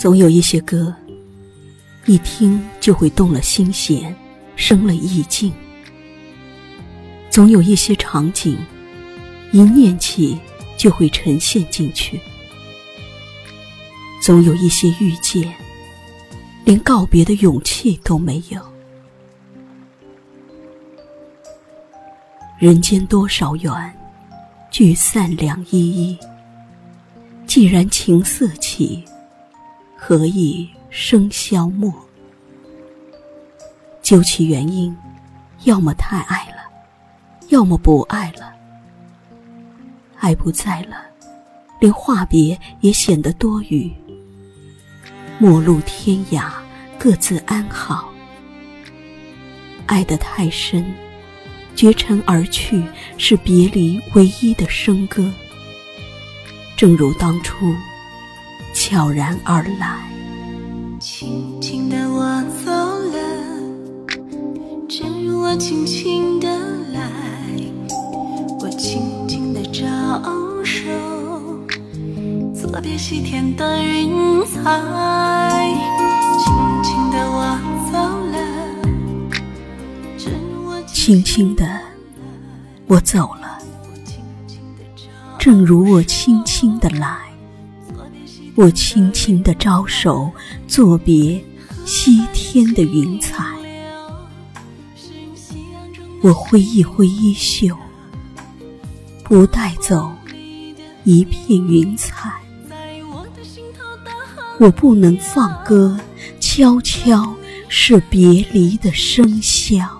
[0.00, 0.94] 总有一些歌，
[2.06, 4.16] 一听就会动了心弦，
[4.56, 5.52] 生了意境；
[7.28, 8.56] 总有一些场景，
[9.52, 10.38] 一念起
[10.78, 12.16] 就会呈现进去；
[14.22, 15.54] 总有一些遇见，
[16.64, 18.58] 连告别的勇气都没有。
[22.58, 23.98] 人间多少缘，
[24.70, 26.18] 聚散两依依。
[27.46, 29.04] 既然情色起，
[30.02, 31.92] 何以笙箫默？
[34.00, 34.96] 究其原因，
[35.64, 36.62] 要么太爱了，
[37.50, 38.50] 要么不爱了。
[40.18, 40.96] 爱不在了，
[41.78, 43.92] 连话别也显得多余。
[45.38, 46.50] 陌路天涯，
[46.98, 48.10] 各自安好。
[49.84, 50.94] 爱得太深，
[51.76, 52.82] 绝尘而去，
[53.18, 55.30] 是别离唯一的笙歌。
[56.74, 57.74] 正如当初，
[58.90, 60.10] 悄然而来。
[60.98, 63.18] 轻轻的我走了，
[64.88, 66.48] 正如我轻轻的
[66.92, 67.08] 来。
[68.58, 69.86] 我轻轻的招
[70.64, 70.90] 手，
[72.52, 74.60] 作别西天的云彩。
[76.42, 76.52] 轻
[76.82, 77.56] 轻的我
[77.92, 77.96] 走
[78.32, 78.36] 了，
[80.18, 81.64] 正如我轻轻的
[82.88, 83.56] 我走了。
[85.38, 87.29] 正如我轻轻的来，
[88.56, 90.30] 我轻轻的招手，
[90.66, 91.42] 作别
[91.86, 93.44] 西天的云彩。
[96.22, 97.74] 我挥一挥衣袖，
[99.24, 100.12] 不带走
[101.04, 102.30] 一片云彩。
[104.58, 105.98] 我不能放歌，
[106.38, 107.34] 悄悄
[107.68, 109.99] 是别离的笙箫。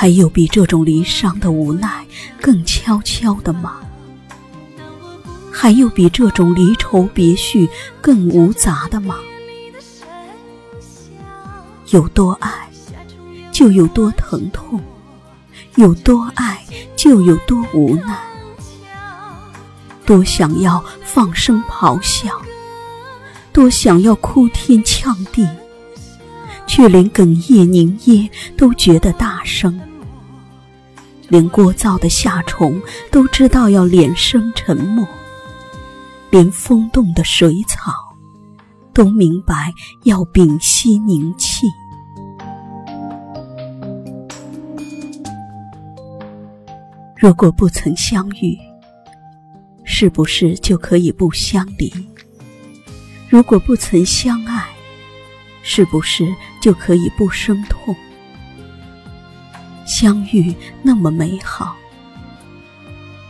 [0.00, 2.06] 还有比这种离殇的无奈
[2.40, 3.80] 更悄悄的吗？
[5.52, 7.68] 还有比这种离愁别绪
[8.00, 9.16] 更无杂的吗？
[11.88, 12.68] 有多爱，
[13.50, 14.78] 就有多疼痛；
[15.74, 16.64] 有多爱，
[16.94, 18.16] 就有多无奈。
[20.06, 22.40] 多想要放声咆哮，
[23.52, 25.44] 多想要哭天抢地，
[26.68, 29.76] 却连哽咽凝噎都觉得大声。
[31.28, 32.80] 连聒噪的夏虫
[33.10, 35.06] 都知道要敛声沉默，
[36.30, 37.92] 连风动的水草
[38.94, 39.72] 都明白
[40.04, 41.66] 要屏息凝气。
[47.14, 48.56] 如果不曾相遇，
[49.84, 51.92] 是不是就可以不相离？
[53.28, 54.66] 如果不曾相爱，
[55.62, 57.94] 是不是就可以不生痛？
[59.88, 61.74] 相遇那么美好，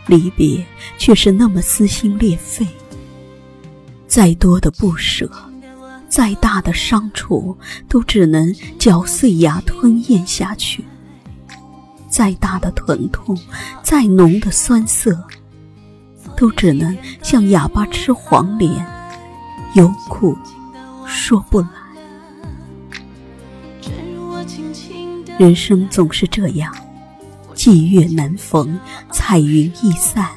[0.07, 0.63] 离别
[0.97, 2.67] 却是那么撕心裂肺。
[4.07, 5.31] 再多的不舍，
[6.09, 10.83] 再大的伤楚，都只能嚼碎牙吞咽下去。
[12.09, 13.37] 再大的疼痛，
[13.81, 15.17] 再浓的酸涩，
[16.35, 18.85] 都只能像哑巴吃黄连，
[19.75, 20.37] 有苦
[21.07, 21.78] 说不来。
[25.39, 26.75] 人生总是这样，
[27.55, 28.77] 霁月难逢，
[29.09, 30.27] 彩云易散。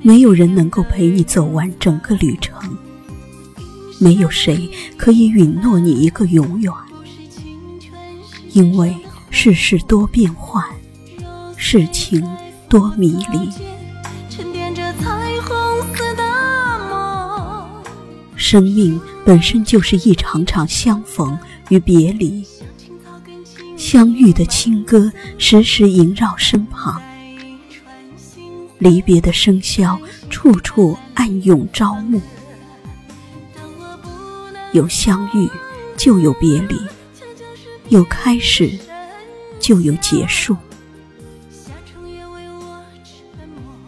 [0.00, 2.78] 没有人能够陪你走完整个旅程，
[3.98, 6.72] 没有谁可以允诺你一个永远。
[8.52, 8.96] 因为
[9.30, 10.64] 世事多变幻，
[11.56, 12.24] 事情
[12.68, 13.50] 多迷离。
[18.36, 21.36] 生命本身就是一场场相逢
[21.68, 22.46] 与别离。
[23.88, 27.00] 相遇的清歌时时萦绕身旁，
[28.80, 29.96] 离别的笙箫
[30.28, 32.20] 处处暗涌朝暮。
[34.72, 35.48] 有相遇，
[35.96, 36.74] 就有别离；
[37.88, 38.76] 有开始，
[39.60, 40.56] 就有结束。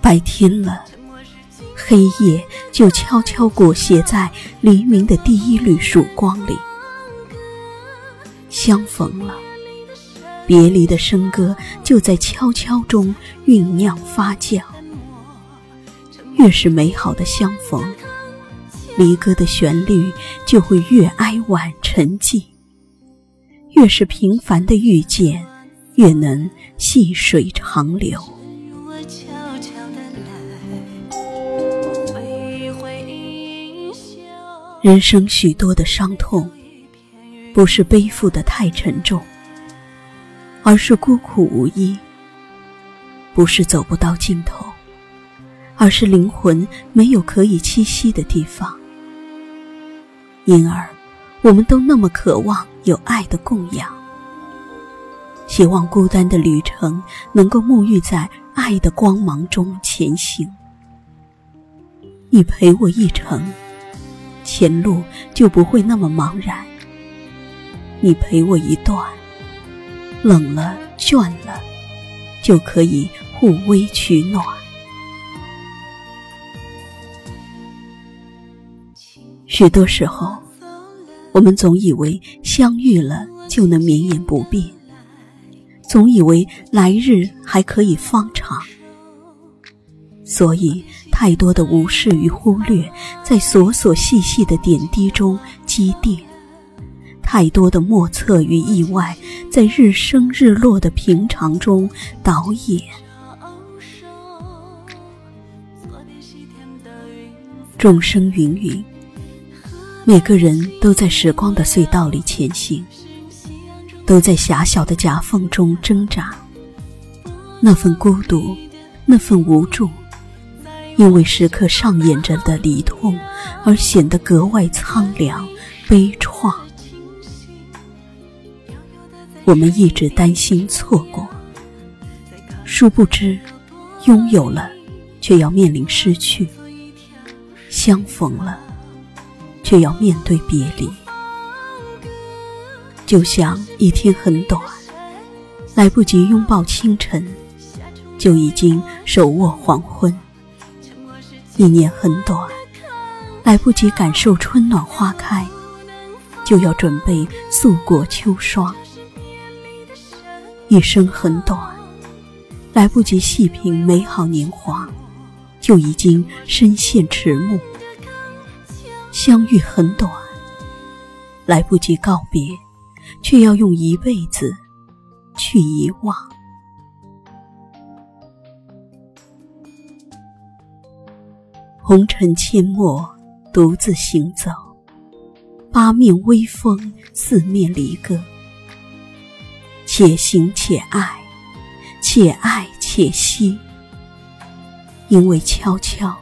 [0.01, 0.85] 白天了，
[1.75, 4.31] 黑夜就悄悄裹挟在
[4.61, 6.57] 黎明的第一缕曙光里。
[8.49, 9.35] 相逢了。
[10.49, 11.55] 别离的笙歌
[11.85, 13.15] 就在悄悄中
[13.47, 14.63] 酝酿发酵。
[16.37, 17.85] 越是美好的相逢，
[18.97, 20.11] 离歌的旋律
[20.47, 22.43] 就会越哀婉沉寂；
[23.73, 25.45] 越是平凡的遇见，
[25.97, 26.49] 越能
[26.79, 28.19] 细水长流。
[34.81, 36.51] 人生许多的伤痛，
[37.53, 39.21] 不是背负的太沉重。
[40.63, 41.97] 而是孤苦无依，
[43.35, 44.67] 不是走不到尽头，
[45.77, 48.77] 而是灵魂没有可以栖息的地方。
[50.45, 50.89] 因而，
[51.43, 53.91] 我们都那么渴望有爱的供养，
[55.47, 57.03] 希望孤单的旅程
[57.33, 60.51] 能够沐浴在爱的光芒中前行。
[62.31, 63.53] 你陪我一程，
[64.45, 65.03] 前路
[65.33, 66.65] 就不会那么茫然；
[68.01, 69.07] 你陪我一段，
[70.29, 71.17] 冷了倦
[71.47, 71.59] 了，
[72.43, 74.45] 就可以互微取暖。
[79.47, 80.37] 许多时候，
[81.33, 84.63] 我们总以为相遇了就能绵延不变，
[85.89, 88.63] 总以为来日还可以方长，
[90.27, 90.85] 所以。
[91.11, 92.89] 太多的无视与忽略，
[93.25, 95.37] 在琐琐细细的点滴中
[95.67, 96.17] 积淀；
[97.31, 99.15] 太多的莫测与意外，
[99.53, 101.87] 在日升日落的平常中
[102.23, 102.83] 导演。
[107.77, 108.83] 众生芸芸，
[110.07, 112.83] 每个人都在时光的隧道里前行，
[114.07, 116.35] 都在狭小的夹缝中挣扎。
[117.61, 118.57] 那份孤独，
[119.05, 119.91] 那份无助。
[120.97, 123.19] 因为时刻上演着的离痛，
[123.67, 125.47] 而显得格外苍凉、
[125.87, 126.51] 悲怆。
[129.49, 131.27] 我们一直担心错过，
[132.67, 133.39] 殊不知，
[134.05, 134.71] 拥有了，
[135.23, 136.47] 却要面临失去；
[137.71, 138.61] 相逢了，
[139.63, 140.93] 却要面对别离。
[143.07, 144.61] 就像一天很短，
[145.75, 147.27] 来不及拥抱清晨，
[148.19, 150.15] 就已经手握黄昏。
[151.57, 152.39] 一年很短，
[153.45, 155.47] 来不及感受春暖花开，
[156.45, 158.77] 就要准备素裹秋霜。
[160.69, 161.59] 一生很短，
[162.75, 164.87] 来不及细品美好年华，
[165.61, 167.59] 就已经深陷迟暮。
[169.11, 170.11] 相遇很短，
[171.47, 172.43] 来不及告别，
[173.23, 174.55] 却要用一辈子
[175.39, 176.15] 去遗忘。
[181.81, 183.09] 红尘阡陌，
[183.55, 184.51] 独自行走，
[185.73, 188.21] 八面微风，四面离歌。
[189.99, 191.19] 且行且爱，
[192.01, 193.59] 且爱且惜。
[195.09, 196.17] 因为悄悄，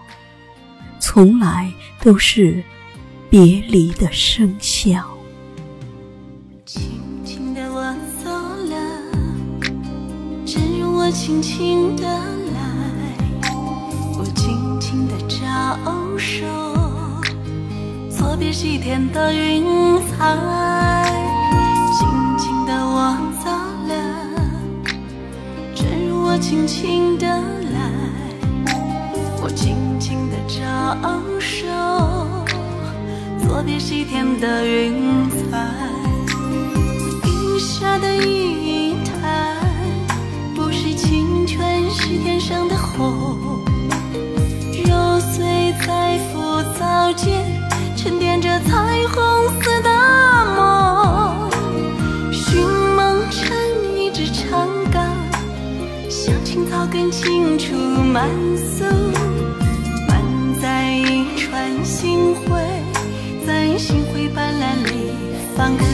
[0.99, 1.71] 从来
[2.01, 2.65] 都是
[3.29, 5.05] 别离的笙箫。
[6.65, 6.83] 轻
[7.23, 7.95] 轻的我
[8.25, 8.79] 走了，
[10.47, 12.07] 正如我轻轻的。
[15.29, 16.47] 招手，
[18.11, 19.65] 错别西天的云
[20.09, 21.05] 彩，
[21.93, 22.09] 轻
[22.39, 23.17] 轻的我
[26.37, 27.81] 我轻轻的来，
[29.43, 30.61] 我轻轻的招
[31.41, 31.67] 手，
[33.49, 35.67] 作别西天的云彩，
[37.25, 39.57] 云下的一潭，
[40.55, 43.65] 不是清泉，是天上的虹。
[47.15, 47.43] 间
[47.97, 49.96] 沉淀着彩虹似的
[56.87, 58.85] 青草根青处漫溯，
[60.09, 60.23] 满
[60.61, 62.61] 载一船星辉，
[63.47, 65.11] 在星辉斑斓里
[65.57, 65.85] 放歌。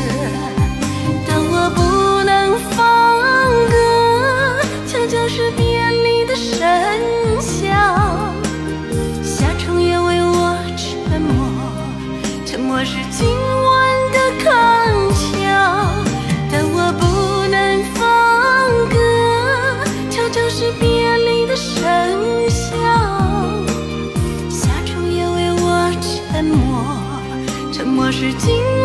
[28.40, 28.81] 今